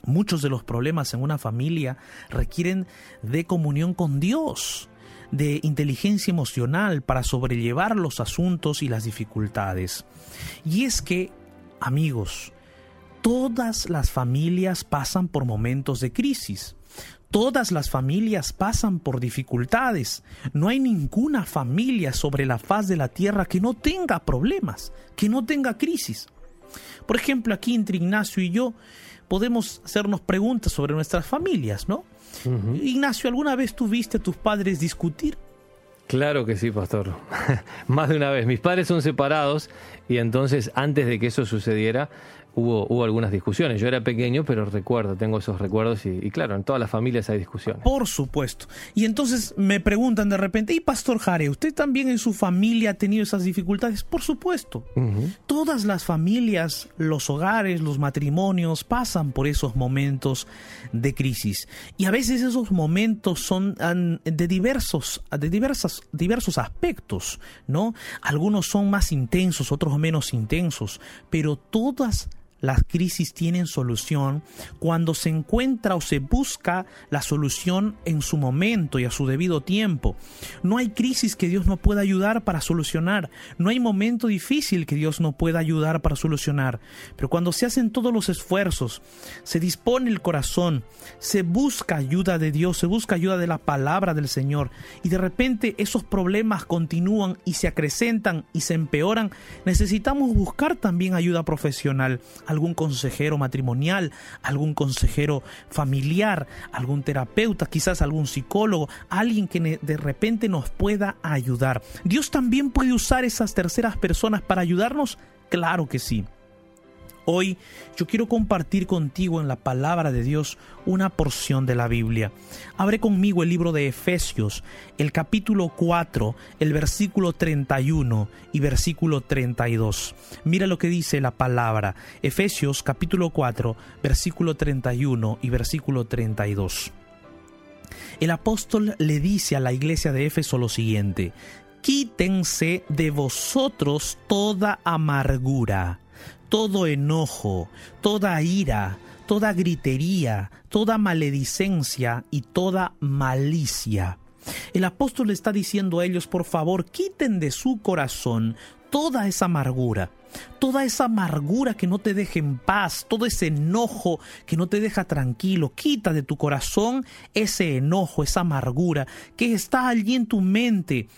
Muchos 0.04 0.40
de 0.40 0.48
los 0.48 0.64
problemas 0.64 1.12
en 1.14 1.22
una 1.22 1.36
familia 1.36 1.98
requieren 2.30 2.86
de 3.22 3.44
comunión 3.44 3.92
con 3.92 4.20
Dios, 4.20 4.88
de 5.30 5.60
inteligencia 5.62 6.30
emocional 6.30 7.02
para 7.02 7.22
sobrellevar 7.22 7.96
los 7.96 8.20
asuntos 8.20 8.82
y 8.82 8.88
las 8.88 9.04
dificultades. 9.04 10.06
Y 10.64 10.84
es 10.84 11.02
que, 11.02 11.30
amigos, 11.80 12.52
todas 13.20 13.90
las 13.90 14.10
familias 14.10 14.84
pasan 14.84 15.28
por 15.28 15.44
momentos 15.44 16.00
de 16.00 16.12
crisis. 16.12 16.76
Todas 17.30 17.70
las 17.70 17.90
familias 17.90 18.52
pasan 18.52 18.98
por 18.98 19.20
dificultades. 19.20 20.24
No 20.52 20.68
hay 20.68 20.80
ninguna 20.80 21.44
familia 21.44 22.12
sobre 22.12 22.44
la 22.44 22.58
faz 22.58 22.88
de 22.88 22.96
la 22.96 23.08
tierra 23.08 23.46
que 23.46 23.60
no 23.60 23.74
tenga 23.74 24.18
problemas, 24.24 24.92
que 25.14 25.28
no 25.28 25.44
tenga 25.44 25.78
crisis. 25.78 26.26
Por 27.06 27.16
ejemplo, 27.16 27.54
aquí 27.54 27.74
entre 27.74 27.98
Ignacio 27.98 28.42
y 28.42 28.50
yo 28.50 28.74
podemos 29.28 29.80
hacernos 29.84 30.20
preguntas 30.20 30.72
sobre 30.72 30.94
nuestras 30.94 31.24
familias, 31.24 31.88
¿no? 31.88 32.04
Ignacio, 32.82 33.28
¿alguna 33.28 33.54
vez 33.54 33.74
tuviste 33.74 34.16
a 34.16 34.22
tus 34.22 34.36
padres 34.36 34.80
discutir? 34.80 35.38
Claro 36.08 36.44
que 36.44 36.56
sí, 36.56 36.72
pastor. 36.72 37.14
Más 37.86 38.08
de 38.08 38.16
una 38.16 38.30
vez. 38.30 38.44
Mis 38.44 38.58
padres 38.58 38.88
son 38.88 39.02
separados 39.02 39.70
y 40.08 40.18
entonces 40.18 40.72
antes 40.74 41.06
de 41.06 41.20
que 41.20 41.28
eso 41.28 41.46
sucediera, 41.46 42.10
hubo, 42.54 42.86
hubo 42.88 43.04
algunas 43.04 43.30
discusiones. 43.30 43.80
Yo 43.80 43.88
era 43.88 44.02
pequeño, 44.02 44.44
pero 44.44 44.64
recuerdo, 44.64 45.16
tengo 45.16 45.38
esos 45.38 45.60
recuerdos 45.60 46.06
y, 46.06 46.30
claro, 46.30 46.56
en 46.56 46.64
todas 46.64 46.80
las 46.80 46.90
familias 46.90 47.30
hay 47.30 47.38
discusiones. 47.38 47.82
Por 47.82 48.06
supuesto. 48.06 48.66
Y 48.94 49.04
entonces 49.04 49.54
me 49.56 49.80
preguntan 49.80 50.28
de 50.28 50.36
repente, 50.36 50.72
¿y 50.72 50.80
Pastor 50.80 51.18
Jare, 51.18 51.48
usted 51.48 51.74
también 51.74 52.08
en 52.08 52.18
su 52.18 52.32
familia 52.32 52.90
ha 52.90 52.94
tenido 52.94 53.22
esas 53.22 53.44
dificultades? 53.44 54.04
Por 54.04 54.22
supuesto. 54.22 54.84
Todas 55.46 55.84
las 55.84 56.04
familias, 56.04 56.88
los 56.98 57.30
hogares, 57.30 57.80
los 57.80 57.98
matrimonios 57.98 58.84
pasan 58.84 59.32
por 59.32 59.46
esos 59.46 59.76
momentos 59.76 60.46
de 60.92 61.14
crisis. 61.14 61.68
Y 61.96 62.06
a 62.06 62.10
veces 62.10 62.42
esos 62.42 62.70
momentos 62.70 63.40
son 63.40 63.74
de 64.24 64.48
diversos, 64.48 65.22
de 65.30 65.50
diversas, 65.50 66.02
diversos 66.12 66.58
aspectos, 66.58 67.40
¿no? 67.66 67.94
Algunos 68.22 68.66
son 68.66 68.90
más 68.90 69.12
intensos, 69.12 69.72
otros 69.72 69.98
menos 69.98 70.34
intensos, 70.34 71.00
pero 71.30 71.56
todas 71.56 72.28
las 72.60 72.82
crisis 72.86 73.32
tienen 73.32 73.66
solución 73.66 74.42
cuando 74.78 75.14
se 75.14 75.30
encuentra 75.30 75.94
o 75.94 76.00
se 76.00 76.18
busca 76.18 76.86
la 77.10 77.22
solución 77.22 77.96
en 78.04 78.22
su 78.22 78.36
momento 78.36 78.98
y 78.98 79.04
a 79.04 79.10
su 79.10 79.26
debido 79.26 79.60
tiempo. 79.60 80.16
No 80.62 80.78
hay 80.78 80.90
crisis 80.90 81.36
que 81.36 81.48
Dios 81.48 81.66
no 81.66 81.76
pueda 81.76 82.00
ayudar 82.00 82.44
para 82.44 82.60
solucionar. 82.60 83.30
No 83.58 83.70
hay 83.70 83.80
momento 83.80 84.26
difícil 84.26 84.86
que 84.86 84.94
Dios 84.94 85.20
no 85.20 85.32
pueda 85.32 85.58
ayudar 85.58 86.02
para 86.02 86.16
solucionar. 86.16 86.80
Pero 87.16 87.28
cuando 87.28 87.52
se 87.52 87.66
hacen 87.66 87.90
todos 87.90 88.12
los 88.12 88.28
esfuerzos, 88.28 89.02
se 89.42 89.60
dispone 89.60 90.10
el 90.10 90.20
corazón, 90.20 90.84
se 91.18 91.42
busca 91.42 91.96
ayuda 91.96 92.38
de 92.38 92.52
Dios, 92.52 92.78
se 92.78 92.86
busca 92.86 93.14
ayuda 93.14 93.36
de 93.36 93.46
la 93.46 93.58
palabra 93.58 94.14
del 94.14 94.28
Señor 94.28 94.70
y 95.02 95.08
de 95.08 95.18
repente 95.18 95.74
esos 95.78 96.04
problemas 96.04 96.64
continúan 96.64 97.38
y 97.44 97.54
se 97.54 97.68
acrecentan 97.68 98.44
y 98.52 98.60
se 98.62 98.74
empeoran, 98.74 99.30
necesitamos 99.64 100.34
buscar 100.34 100.76
también 100.76 101.14
ayuda 101.14 101.44
profesional 101.44 102.20
algún 102.50 102.74
consejero 102.74 103.38
matrimonial, 103.38 104.12
algún 104.42 104.74
consejero 104.74 105.42
familiar, 105.70 106.46
algún 106.72 107.02
terapeuta, 107.02 107.66
quizás 107.66 108.02
algún 108.02 108.26
psicólogo, 108.26 108.88
alguien 109.08 109.48
que 109.48 109.78
de 109.80 109.96
repente 109.96 110.48
nos 110.48 110.70
pueda 110.70 111.16
ayudar. 111.22 111.82
¿Dios 112.04 112.30
también 112.30 112.70
puede 112.70 112.92
usar 112.92 113.24
esas 113.24 113.54
terceras 113.54 113.96
personas 113.96 114.42
para 114.42 114.62
ayudarnos? 114.62 115.18
Claro 115.48 115.86
que 115.86 115.98
sí. 115.98 116.24
Hoy 117.32 117.58
yo 117.96 118.08
quiero 118.08 118.26
compartir 118.26 118.88
contigo 118.88 119.40
en 119.40 119.46
la 119.46 119.54
palabra 119.54 120.10
de 120.10 120.24
Dios 120.24 120.58
una 120.84 121.10
porción 121.10 121.64
de 121.64 121.76
la 121.76 121.86
Biblia. 121.86 122.32
Abre 122.76 122.98
conmigo 122.98 123.44
el 123.44 123.50
libro 123.50 123.70
de 123.70 123.86
Efesios, 123.86 124.64
el 124.98 125.12
capítulo 125.12 125.68
4, 125.68 126.34
el 126.58 126.72
versículo 126.72 127.32
31 127.32 128.28
y 128.50 128.58
versículo 128.58 129.20
32. 129.20 130.16
Mira 130.42 130.66
lo 130.66 130.76
que 130.78 130.88
dice 130.88 131.20
la 131.20 131.30
palabra. 131.30 131.94
Efesios 132.20 132.82
capítulo 132.82 133.30
4, 133.30 133.76
versículo 134.02 134.56
31 134.56 135.38
y 135.40 135.50
versículo 135.50 136.08
32. 136.08 136.90
El 138.18 138.30
apóstol 138.32 138.96
le 138.98 139.20
dice 139.20 139.54
a 139.54 139.60
la 139.60 139.72
iglesia 139.72 140.10
de 140.10 140.26
Éfeso 140.26 140.58
lo 140.58 140.68
siguiente, 140.68 141.32
quítense 141.80 142.82
de 142.88 143.10
vosotros 143.12 144.18
toda 144.26 144.80
amargura 144.82 146.00
todo 146.50 146.86
enojo, 146.86 147.70
toda 148.02 148.42
ira, 148.42 148.98
toda 149.26 149.54
gritería, 149.54 150.50
toda 150.68 150.98
maledicencia 150.98 152.24
y 152.30 152.42
toda 152.42 152.92
malicia. 153.00 154.18
El 154.74 154.84
apóstol 154.84 155.30
está 155.30 155.52
diciendo 155.52 156.00
a 156.00 156.04
ellos, 156.04 156.26
por 156.26 156.44
favor, 156.44 156.84
quiten 156.84 157.40
de 157.40 157.52
su 157.52 157.78
corazón 157.80 158.56
toda 158.90 159.28
esa 159.28 159.44
amargura, 159.46 160.10
toda 160.58 160.84
esa 160.84 161.06
amargura 161.06 161.74
que 161.74 161.86
no 161.86 161.98
te 161.98 162.14
deja 162.14 162.38
en 162.38 162.58
paz, 162.58 163.06
todo 163.08 163.26
ese 163.26 163.46
enojo 163.46 164.20
que 164.46 164.56
no 164.56 164.68
te 164.68 164.80
deja 164.80 165.04
tranquilo. 165.04 165.72
Quita 165.74 166.12
de 166.12 166.22
tu 166.22 166.36
corazón 166.36 167.04
ese 167.34 167.78
enojo, 167.78 168.22
esa 168.22 168.40
amargura 168.40 169.06
que 169.36 169.52
está 169.52 169.88
allí 169.88 170.14
en 170.14 170.26
tu 170.26 170.40
mente, 170.40 171.08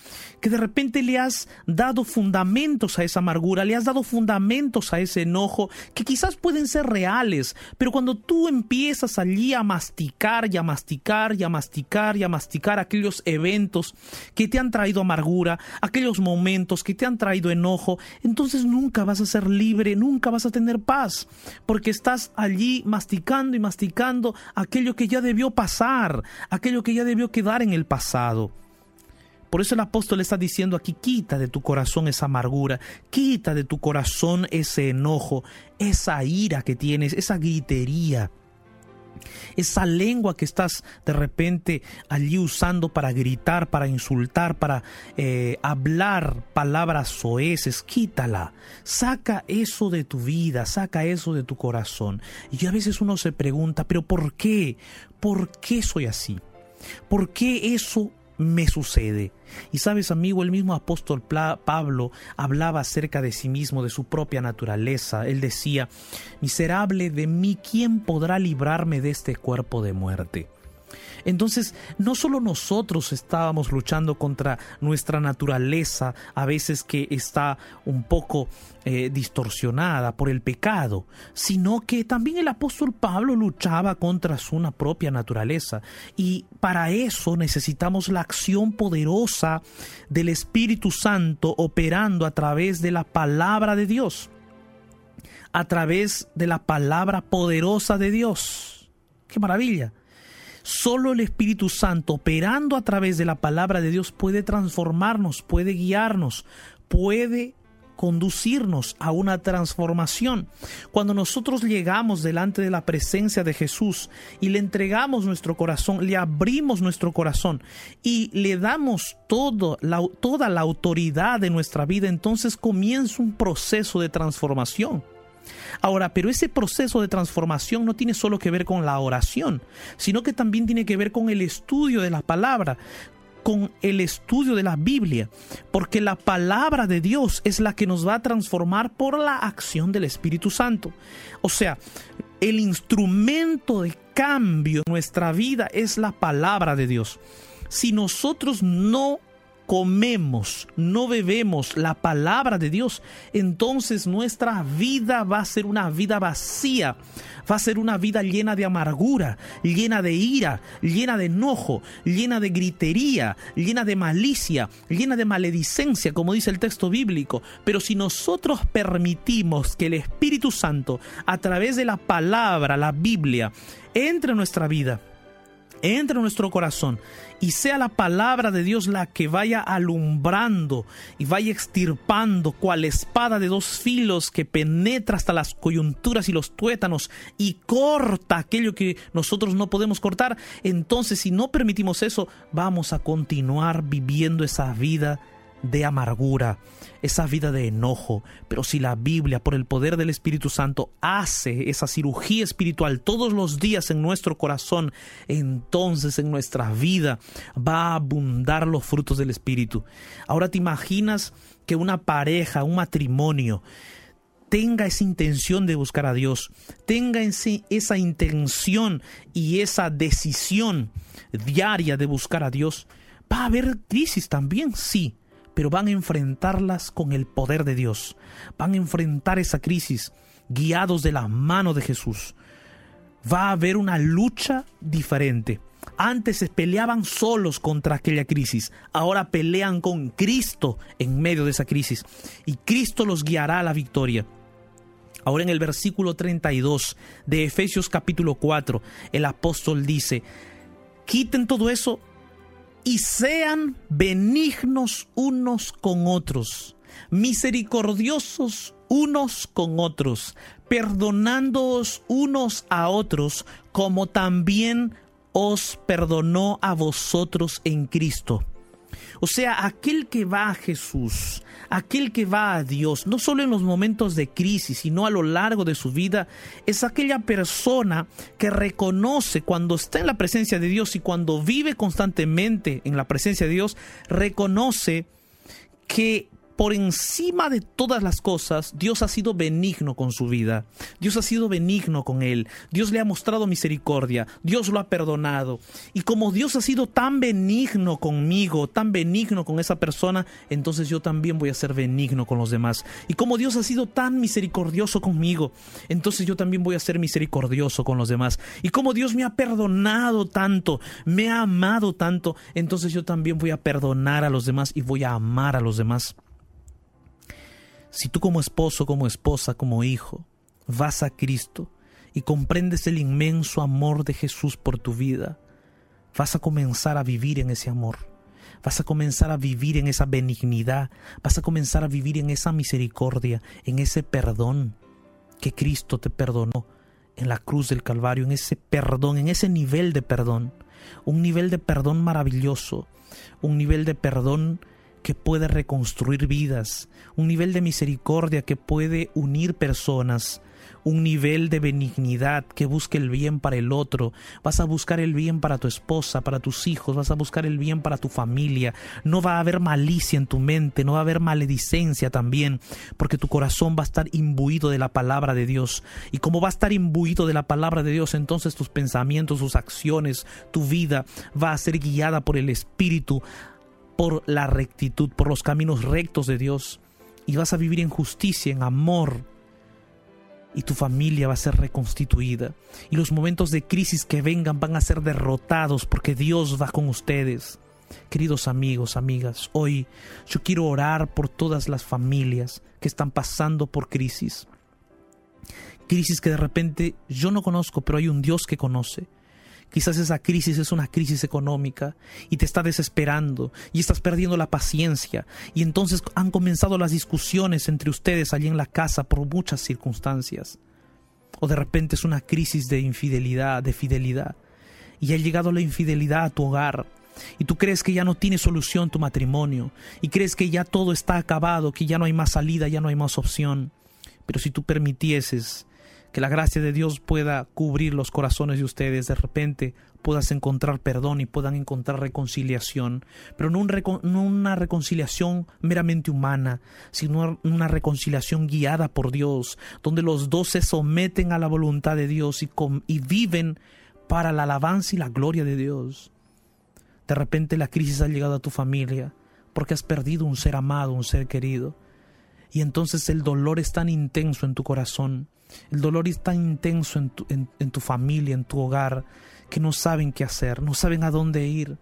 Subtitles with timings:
[0.40, 5.00] que de repente le has dado fundamentos a esa amargura, le has dado fundamentos a
[5.00, 10.56] ese enojo, que quizás pueden ser reales, pero cuando tú empiezas allí a masticar y
[10.56, 13.94] a masticar y a masticar y a masticar aquellos eventos
[14.34, 19.20] que te han traído amargura, aquellos momentos que te han traído enojo, entonces nunca vas
[19.20, 21.28] a ser libre, nunca vas a tener paz,
[21.66, 27.30] porque estás allí masticando y masticando aquello que ya debió pasar, aquello que ya debió
[27.30, 28.52] quedar en el pasado.
[29.50, 33.64] Por eso el apóstol está diciendo aquí, quita de tu corazón esa amargura, quita de
[33.64, 35.44] tu corazón ese enojo,
[35.78, 38.30] esa ira que tienes, esa gritería
[39.56, 44.82] esa lengua que estás de repente allí usando para gritar, para insultar, para
[45.16, 48.52] eh, hablar palabras soeces, quítala.
[48.84, 52.22] Saca eso de tu vida, saca eso de tu corazón.
[52.50, 54.76] Y a veces uno se pregunta, pero ¿por qué?
[55.20, 56.40] ¿Por qué soy así?
[57.08, 59.32] ¿Por qué eso me sucede.
[59.70, 64.40] Y sabes, amigo, el mismo apóstol Pablo hablaba acerca de sí mismo, de su propia
[64.40, 65.26] naturaleza.
[65.26, 65.88] Él decía,
[66.40, 70.48] miserable de mí, ¿quién podrá librarme de este cuerpo de muerte?
[71.24, 78.48] Entonces, no solo nosotros estábamos luchando contra nuestra naturaleza, a veces que está un poco
[78.84, 85.10] eh, distorsionada por el pecado, sino que también el apóstol Pablo luchaba contra su propia
[85.10, 85.82] naturaleza.
[86.16, 89.62] Y para eso necesitamos la acción poderosa
[90.08, 94.30] del Espíritu Santo operando a través de la palabra de Dios,
[95.52, 98.90] a través de la palabra poderosa de Dios.
[99.26, 99.92] ¡Qué maravilla!
[100.62, 105.72] Solo el Espíritu Santo, operando a través de la palabra de Dios, puede transformarnos, puede
[105.72, 106.44] guiarnos,
[106.88, 107.54] puede
[107.96, 110.48] conducirnos a una transformación.
[110.90, 116.16] Cuando nosotros llegamos delante de la presencia de Jesús y le entregamos nuestro corazón, le
[116.16, 117.62] abrimos nuestro corazón
[118.02, 119.78] y le damos todo,
[120.20, 125.04] toda la autoridad de nuestra vida, entonces comienza un proceso de transformación.
[125.80, 129.62] Ahora, pero ese proceso de transformación no tiene solo que ver con la oración,
[129.96, 132.78] sino que también tiene que ver con el estudio de la palabra,
[133.42, 135.28] con el estudio de la Biblia,
[135.70, 139.92] porque la palabra de Dios es la que nos va a transformar por la acción
[139.92, 140.92] del Espíritu Santo.
[141.40, 141.78] O sea,
[142.40, 147.20] el instrumento de cambio en nuestra vida es la palabra de Dios.
[147.68, 149.20] Si nosotros no
[149.66, 156.18] comemos, no bebemos la palabra de Dios, entonces nuestra vida va a ser una vida
[156.18, 156.96] vacía,
[157.50, 162.40] va a ser una vida llena de amargura, llena de ira, llena de enojo, llena
[162.40, 167.42] de gritería, llena de malicia, llena de maledicencia, como dice el texto bíblico.
[167.64, 173.52] Pero si nosotros permitimos que el Espíritu Santo, a través de la palabra, la Biblia,
[173.94, 175.00] entre en nuestra vida,
[175.82, 176.98] entre en nuestro corazón
[177.40, 180.86] y sea la palabra de Dios la que vaya alumbrando
[181.18, 186.56] y vaya extirpando cual espada de dos filos que penetra hasta las coyunturas y los
[186.56, 192.92] tuétanos y corta aquello que nosotros no podemos cortar, entonces si no permitimos eso, vamos
[192.92, 195.20] a continuar viviendo esa vida
[195.62, 196.58] de amargura,
[197.02, 198.22] esa vida de enojo.
[198.48, 203.32] Pero si la Biblia, por el poder del Espíritu Santo, hace esa cirugía espiritual todos
[203.32, 204.92] los días en nuestro corazón,
[205.28, 207.18] entonces en nuestra vida
[207.56, 209.84] va a abundar los frutos del Espíritu.
[210.26, 211.32] Ahora te imaginas
[211.66, 213.62] que una pareja, un matrimonio,
[214.48, 216.50] tenga esa intención de buscar a Dios,
[216.86, 220.90] tenga en sí esa intención y esa decisión
[221.46, 222.86] diaria de buscar a Dios.
[223.32, 225.16] Va a haber crisis también, sí,
[225.54, 228.16] pero van a enfrentarlas con el poder de Dios.
[228.58, 230.12] Van a enfrentar esa crisis
[230.48, 232.34] guiados de la mano de Jesús.
[233.30, 235.60] Va a haber una lucha diferente.
[235.96, 241.64] Antes se peleaban solos contra aquella crisis, ahora pelean con Cristo en medio de esa
[241.64, 242.04] crisis
[242.46, 244.24] y Cristo los guiará a la victoria.
[245.24, 250.22] Ahora en el versículo 32 de Efesios capítulo 4, el apóstol dice,
[251.04, 252.00] quiten todo eso
[252.84, 256.76] y sean benignos unos con otros,
[257.10, 260.36] misericordiosos unos con otros,
[260.68, 264.94] perdonándoos unos a otros, como también
[265.32, 268.44] os perdonó a vosotros en Cristo.
[269.24, 273.50] O sea, aquel que va a Jesús, aquel que va a Dios, no solo en
[273.50, 276.26] los momentos de crisis, sino a lo largo de su vida,
[276.66, 281.76] es aquella persona que reconoce cuando está en la presencia de Dios y cuando vive
[281.76, 283.76] constantemente en la presencia de Dios,
[284.08, 285.06] reconoce
[285.86, 290.64] que por encima de todas las cosas, Dios ha sido benigno con su vida.
[291.00, 292.48] Dios ha sido benigno con él.
[292.70, 294.26] Dios le ha mostrado misericordia.
[294.42, 295.60] Dios lo ha perdonado.
[295.92, 301.00] Y como Dios ha sido tan benigno conmigo, tan benigno con esa persona, entonces yo
[301.00, 302.84] también voy a ser benigno con los demás.
[303.08, 305.52] Y como Dios ha sido tan misericordioso conmigo,
[305.88, 308.38] entonces yo también voy a ser misericordioso con los demás.
[308.62, 313.50] Y como Dios me ha perdonado tanto, me ha amado tanto, entonces yo también voy
[313.50, 316.14] a perdonar a los demás y voy a amar a los demás.
[317.92, 320.24] Si tú como esposo, como esposa, como hijo,
[320.66, 321.70] vas a Cristo
[322.14, 325.38] y comprendes el inmenso amor de Jesús por tu vida,
[326.16, 328.10] vas a comenzar a vivir en ese amor.
[328.64, 330.90] Vas a comenzar a vivir en esa benignidad,
[331.22, 334.74] vas a comenzar a vivir en esa misericordia, en ese perdón
[335.38, 336.66] que Cristo te perdonó
[337.16, 340.54] en la cruz del Calvario, en ese perdón, en ese nivel de perdón,
[341.04, 342.88] un nivel de perdón maravilloso,
[343.42, 344.60] un nivel de perdón
[345.02, 350.40] que puede reconstruir vidas, un nivel de misericordia que puede unir personas,
[350.84, 354.12] un nivel de benignidad que busque el bien para el otro.
[354.42, 357.58] Vas a buscar el bien para tu esposa, para tus hijos, vas a buscar el
[357.58, 358.74] bien para tu familia.
[359.04, 362.60] No va a haber malicia en tu mente, no va a haber maledicencia también,
[362.96, 365.82] porque tu corazón va a estar imbuido de la palabra de Dios.
[366.10, 369.56] Y como va a estar imbuido de la palabra de Dios, entonces tus pensamientos, tus
[369.56, 371.04] acciones, tu vida
[371.40, 373.22] va a ser guiada por el Espíritu
[373.96, 376.80] por la rectitud, por los caminos rectos de Dios.
[377.26, 379.24] Y vas a vivir en justicia, en amor.
[380.54, 382.54] Y tu familia va a ser reconstituida.
[382.90, 386.88] Y los momentos de crisis que vengan van a ser derrotados porque Dios va con
[386.88, 387.58] ustedes.
[388.08, 389.86] Queridos amigos, amigas, hoy
[390.26, 394.46] yo quiero orar por todas las familias que están pasando por crisis.
[395.88, 399.06] Crisis que de repente yo no conozco, pero hay un Dios que conoce
[399.72, 401.96] Quizás esa crisis es una crisis económica
[402.28, 407.68] y te está desesperando y estás perdiendo la paciencia y entonces han comenzado las discusiones
[407.68, 410.58] entre ustedes allí en la casa por muchas circunstancias.
[411.40, 414.36] O de repente es una crisis de infidelidad, de fidelidad
[415.00, 416.86] y ha llegado la infidelidad a tu hogar
[417.38, 420.92] y tú crees que ya no tiene solución tu matrimonio y crees que ya todo
[420.92, 423.72] está acabado, que ya no hay más salida, ya no hay más opción.
[424.26, 425.66] Pero si tú permitieses
[426.12, 430.80] que la gracia de Dios pueda cubrir los corazones de ustedes, de repente puedas encontrar
[430.80, 433.04] perdón y puedan encontrar reconciliación,
[433.36, 440.50] pero no, una reconciliación meramente humana, sino una reconciliación guiada por Dios, donde los dos
[440.50, 442.50] se someten a la voluntad de Dios y,
[442.86, 443.58] y viven
[444.08, 446.12] para la alabanza y la gloria de Dios.
[447.08, 449.14] De repente la crisis ha llegado a tu familia,
[449.54, 451.76] porque has perdido un ser amado, un ser querido.
[452.52, 455.28] Y entonces el dolor es tan intenso en tu corazón,
[455.70, 459.04] el dolor es tan intenso en tu, en tu familia, en tu hogar,
[459.50, 461.78] que no saben qué hacer, no saben a dónde ir,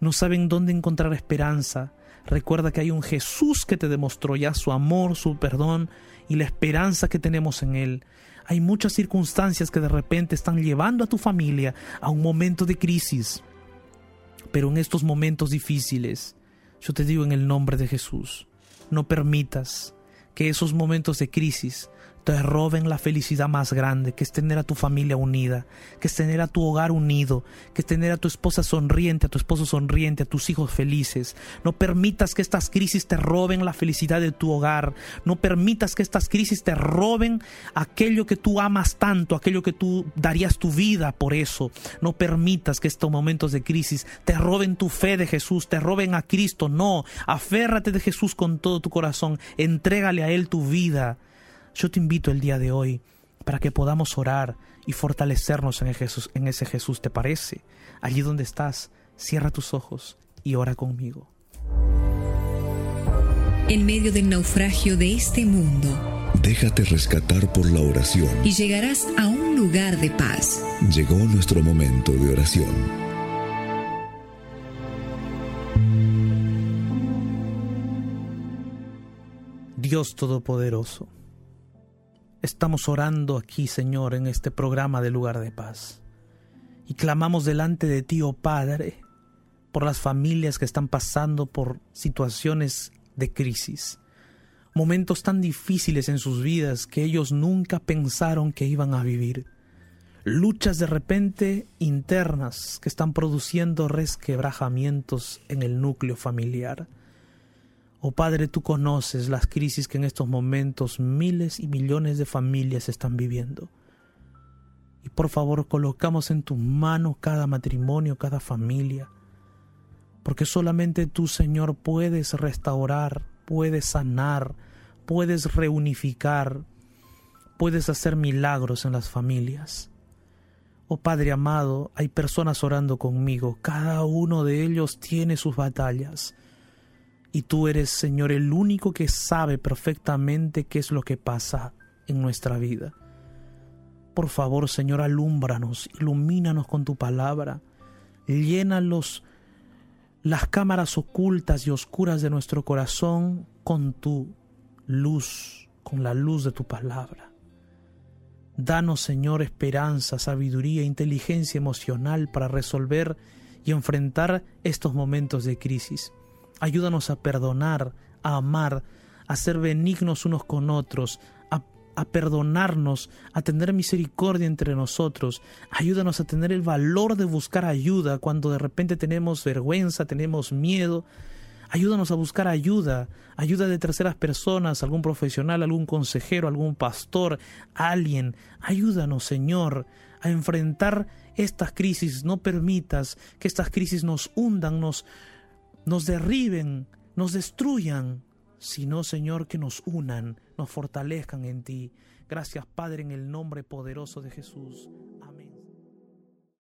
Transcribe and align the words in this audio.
no 0.00 0.12
saben 0.12 0.48
dónde 0.48 0.72
encontrar 0.72 1.12
esperanza. 1.12 1.92
Recuerda 2.26 2.72
que 2.72 2.80
hay 2.80 2.90
un 2.90 3.02
Jesús 3.02 3.66
que 3.66 3.76
te 3.76 3.88
demostró 3.88 4.34
ya 4.36 4.54
su 4.54 4.72
amor, 4.72 5.14
su 5.14 5.36
perdón 5.36 5.90
y 6.28 6.36
la 6.36 6.44
esperanza 6.44 7.08
que 7.08 7.18
tenemos 7.18 7.62
en 7.62 7.76
Él. 7.76 8.04
Hay 8.46 8.60
muchas 8.60 8.94
circunstancias 8.94 9.70
que 9.70 9.80
de 9.80 9.88
repente 9.88 10.34
están 10.34 10.62
llevando 10.62 11.04
a 11.04 11.06
tu 11.06 11.18
familia 11.18 11.74
a 12.00 12.10
un 12.10 12.22
momento 12.22 12.64
de 12.64 12.78
crisis. 12.78 13.42
Pero 14.50 14.68
en 14.68 14.78
estos 14.78 15.04
momentos 15.04 15.50
difíciles, 15.50 16.34
yo 16.80 16.92
te 16.94 17.04
digo 17.04 17.24
en 17.24 17.32
el 17.32 17.46
nombre 17.46 17.76
de 17.76 17.88
Jesús, 17.88 18.48
no 18.90 19.06
permitas 19.06 19.94
que 20.34 20.48
esos 20.48 20.72
momentos 20.72 21.18
de 21.18 21.28
crisis 21.28 21.90
te 22.24 22.40
roben 22.40 22.88
la 22.88 22.98
felicidad 22.98 23.48
más 23.48 23.72
grande, 23.72 24.12
que 24.12 24.22
es 24.22 24.32
tener 24.32 24.58
a 24.58 24.62
tu 24.62 24.74
familia 24.74 25.16
unida, 25.16 25.66
que 26.00 26.08
es 26.08 26.14
tener 26.14 26.40
a 26.40 26.46
tu 26.46 26.62
hogar 26.62 26.92
unido, 26.92 27.44
que 27.74 27.82
es 27.82 27.86
tener 27.86 28.12
a 28.12 28.16
tu 28.16 28.28
esposa 28.28 28.62
sonriente, 28.62 29.26
a 29.26 29.28
tu 29.28 29.38
esposo 29.38 29.66
sonriente, 29.66 30.22
a 30.22 30.26
tus 30.26 30.48
hijos 30.48 30.70
felices. 30.70 31.36
No 31.64 31.72
permitas 31.72 32.34
que 32.34 32.42
estas 32.42 32.70
crisis 32.70 33.06
te 33.06 33.16
roben 33.16 33.64
la 33.64 33.72
felicidad 33.72 34.20
de 34.20 34.32
tu 34.32 34.52
hogar. 34.52 34.94
No 35.24 35.36
permitas 35.36 35.94
que 35.94 36.02
estas 36.02 36.28
crisis 36.28 36.62
te 36.62 36.74
roben 36.74 37.42
aquello 37.74 38.24
que 38.24 38.36
tú 38.36 38.60
amas 38.60 38.96
tanto, 38.96 39.34
aquello 39.34 39.62
que 39.62 39.72
tú 39.72 40.06
darías 40.14 40.58
tu 40.58 40.70
vida 40.70 41.12
por 41.12 41.34
eso. 41.34 41.72
No 42.00 42.12
permitas 42.12 42.78
que 42.78 42.88
estos 42.88 43.10
momentos 43.10 43.52
de 43.52 43.62
crisis 43.62 44.06
te 44.24 44.34
roben 44.34 44.76
tu 44.76 44.88
fe 44.88 45.16
de 45.16 45.26
Jesús, 45.26 45.68
te 45.68 45.80
roben 45.80 46.14
a 46.14 46.22
Cristo. 46.22 46.68
No, 46.68 47.04
aférrate 47.26 47.90
de 47.90 48.00
Jesús 48.00 48.34
con 48.34 48.58
todo 48.60 48.80
tu 48.80 48.90
corazón. 48.90 49.40
Entrégale 49.56 50.22
a 50.22 50.30
Él 50.30 50.48
tu 50.48 50.64
vida. 50.64 51.18
Yo 51.74 51.90
te 51.90 51.98
invito 51.98 52.30
el 52.30 52.40
día 52.40 52.58
de 52.58 52.70
hoy 52.70 53.00
para 53.44 53.58
que 53.58 53.72
podamos 53.72 54.18
orar 54.18 54.56
y 54.86 54.92
fortalecernos 54.92 55.82
en, 55.82 55.94
Jesús, 55.94 56.30
en 56.34 56.48
ese 56.48 56.66
Jesús, 56.66 57.00
¿te 57.00 57.10
parece? 57.10 57.62
Allí 58.00 58.20
donde 58.20 58.42
estás, 58.42 58.90
cierra 59.16 59.50
tus 59.50 59.74
ojos 59.74 60.18
y 60.44 60.54
ora 60.54 60.74
conmigo. 60.74 61.28
En 63.68 63.86
medio 63.86 64.12
del 64.12 64.28
naufragio 64.28 64.96
de 64.96 65.14
este 65.14 65.46
mundo, 65.46 65.88
déjate 66.42 66.84
rescatar 66.84 67.52
por 67.52 67.70
la 67.70 67.80
oración 67.80 68.28
y 68.44 68.52
llegarás 68.52 69.06
a 69.16 69.28
un 69.28 69.56
lugar 69.56 69.98
de 69.98 70.10
paz. 70.10 70.62
Llegó 70.94 71.16
nuestro 71.16 71.62
momento 71.62 72.12
de 72.12 72.32
oración. 72.32 73.02
Dios 79.76 80.14
Todopoderoso 80.14 81.08
Estamos 82.42 82.88
orando 82.88 83.36
aquí, 83.36 83.68
Señor, 83.68 84.14
en 84.14 84.26
este 84.26 84.50
programa 84.50 85.00
de 85.00 85.10
lugar 85.10 85.38
de 85.38 85.52
paz. 85.52 86.02
Y 86.88 86.94
clamamos 86.94 87.44
delante 87.44 87.86
de 87.86 88.02
ti, 88.02 88.20
oh 88.20 88.32
Padre, 88.32 88.98
por 89.70 89.84
las 89.84 90.00
familias 90.00 90.58
que 90.58 90.64
están 90.64 90.88
pasando 90.88 91.46
por 91.46 91.78
situaciones 91.92 92.90
de 93.14 93.32
crisis, 93.32 94.00
momentos 94.74 95.22
tan 95.22 95.40
difíciles 95.40 96.08
en 96.08 96.18
sus 96.18 96.42
vidas 96.42 96.88
que 96.88 97.04
ellos 97.04 97.30
nunca 97.30 97.78
pensaron 97.78 98.52
que 98.52 98.66
iban 98.66 98.92
a 98.94 99.04
vivir, 99.04 99.46
luchas 100.24 100.78
de 100.78 100.86
repente 100.86 101.68
internas 101.78 102.80
que 102.82 102.88
están 102.88 103.12
produciendo 103.12 103.86
resquebrajamientos 103.86 105.40
en 105.48 105.62
el 105.62 105.80
núcleo 105.80 106.16
familiar. 106.16 106.88
Oh 108.04 108.10
Padre, 108.10 108.48
tú 108.48 108.62
conoces 108.62 109.28
las 109.28 109.46
crisis 109.46 109.86
que 109.86 109.96
en 109.96 110.02
estos 110.02 110.26
momentos 110.26 110.98
miles 110.98 111.60
y 111.60 111.68
millones 111.68 112.18
de 112.18 112.26
familias 112.26 112.88
están 112.88 113.16
viviendo. 113.16 113.70
Y 115.04 115.08
por 115.08 115.28
favor, 115.28 115.68
colocamos 115.68 116.32
en 116.32 116.42
tu 116.42 116.56
mano 116.56 117.16
cada 117.20 117.46
matrimonio, 117.46 118.18
cada 118.18 118.40
familia, 118.40 119.08
porque 120.24 120.46
solamente 120.46 121.06
tú, 121.06 121.28
Señor, 121.28 121.76
puedes 121.76 122.34
restaurar, 122.34 123.22
puedes 123.44 123.84
sanar, 123.84 124.56
puedes 125.06 125.54
reunificar, 125.54 126.64
puedes 127.56 127.88
hacer 127.88 128.16
milagros 128.16 128.84
en 128.84 128.92
las 128.92 129.10
familias. 129.10 129.92
Oh 130.88 130.96
Padre 130.96 131.30
amado, 131.30 131.92
hay 131.94 132.08
personas 132.08 132.64
orando 132.64 132.96
conmigo, 132.96 133.58
cada 133.62 134.04
uno 134.04 134.42
de 134.42 134.64
ellos 134.64 134.98
tiene 134.98 135.36
sus 135.36 135.54
batallas 135.54 136.34
y 137.32 137.42
tú 137.42 137.66
eres, 137.66 137.88
Señor, 137.88 138.30
el 138.30 138.52
único 138.52 138.92
que 138.92 139.08
sabe 139.08 139.56
perfectamente 139.56 140.64
qué 140.64 140.78
es 140.78 140.92
lo 140.92 141.02
que 141.02 141.16
pasa 141.16 141.72
en 142.06 142.20
nuestra 142.20 142.58
vida. 142.58 142.92
Por 144.14 144.28
favor, 144.28 144.68
Señor, 144.68 145.00
alúmbranos, 145.00 145.88
ilumínanos 145.98 146.66
con 146.66 146.84
tu 146.84 146.96
palabra, 146.96 147.62
llénalos 148.26 149.24
las 150.22 150.46
cámaras 150.46 150.98
ocultas 150.98 151.66
y 151.66 151.70
oscuras 151.70 152.20
de 152.20 152.30
nuestro 152.30 152.64
corazón 152.64 153.46
con 153.64 153.94
tu 153.94 154.34
luz, 154.86 155.68
con 155.82 156.02
la 156.02 156.12
luz 156.12 156.44
de 156.44 156.52
tu 156.52 156.64
palabra. 156.64 157.32
Danos, 158.58 159.00
Señor, 159.00 159.40
esperanza, 159.40 160.18
sabiduría, 160.18 160.82
inteligencia 160.82 161.56
emocional 161.56 162.30
para 162.30 162.48
resolver 162.48 163.16
y 163.64 163.70
enfrentar 163.70 164.44
estos 164.62 164.92
momentos 164.92 165.44
de 165.44 165.58
crisis. 165.58 166.12
Ayúdanos 166.62 167.10
a 167.10 167.16
perdonar, 167.16 167.92
a 168.22 168.36
amar, 168.36 168.84
a 169.26 169.34
ser 169.34 169.58
benignos 169.58 170.24
unos 170.26 170.44
con 170.44 170.70
otros, 170.70 171.18
a, 171.50 172.04
perdonarnos, 172.04 173.10
a 173.32 173.42
tener 173.42 173.72
misericordia 173.72 174.46
entre 174.46 174.76
nosotros. 174.76 175.42
Ayúdanos 175.72 176.20
a 176.20 176.24
tener 176.24 176.52
el 176.52 176.62
valor 176.62 177.16
de 177.16 177.24
buscar 177.24 177.64
ayuda 177.64 178.18
cuando 178.18 178.48
de 178.52 178.58
repente 178.58 178.96
tenemos 178.96 179.42
vergüenza, 179.42 180.04
tenemos 180.04 180.52
miedo. 180.52 181.04
Ayúdanos 181.68 182.12
a 182.12 182.14
buscar 182.14 182.46
ayuda, 182.46 183.08
ayuda 183.36 183.66
de 183.66 183.80
terceras 183.80 184.14
personas, 184.14 184.84
algún 184.84 185.02
profesional, 185.02 185.64
algún 185.64 185.84
consejero, 185.84 186.46
algún 186.46 186.76
pastor, 186.76 187.40
alguien. 187.74 188.36
Ayúdanos, 188.60 189.24
Señor, 189.24 189.84
a 190.20 190.30
enfrentar 190.30 191.08
estas 191.34 191.72
crisis. 191.72 192.24
No 192.24 192.36
permitas 192.36 193.18
que 193.40 193.48
estas 193.48 193.68
crisis 193.68 194.04
nos 194.04 194.30
hundan, 194.36 194.78
nos, 194.78 195.04
nos 195.84 196.06
derriben, 196.06 196.86
nos 197.16 197.32
destruyan, 197.32 198.22
sino, 198.58 199.04
Señor, 199.04 199.48
que 199.48 199.58
nos 199.58 199.82
unan, 199.86 200.40
nos 200.56 200.70
fortalezcan 200.70 201.44
en 201.44 201.62
ti. 201.62 201.92
Gracias, 202.28 202.64
Padre, 202.66 203.02
en 203.02 203.10
el 203.10 203.30
nombre 203.30 203.64
poderoso 203.64 204.20
de 204.20 204.30
Jesús. 204.30 204.88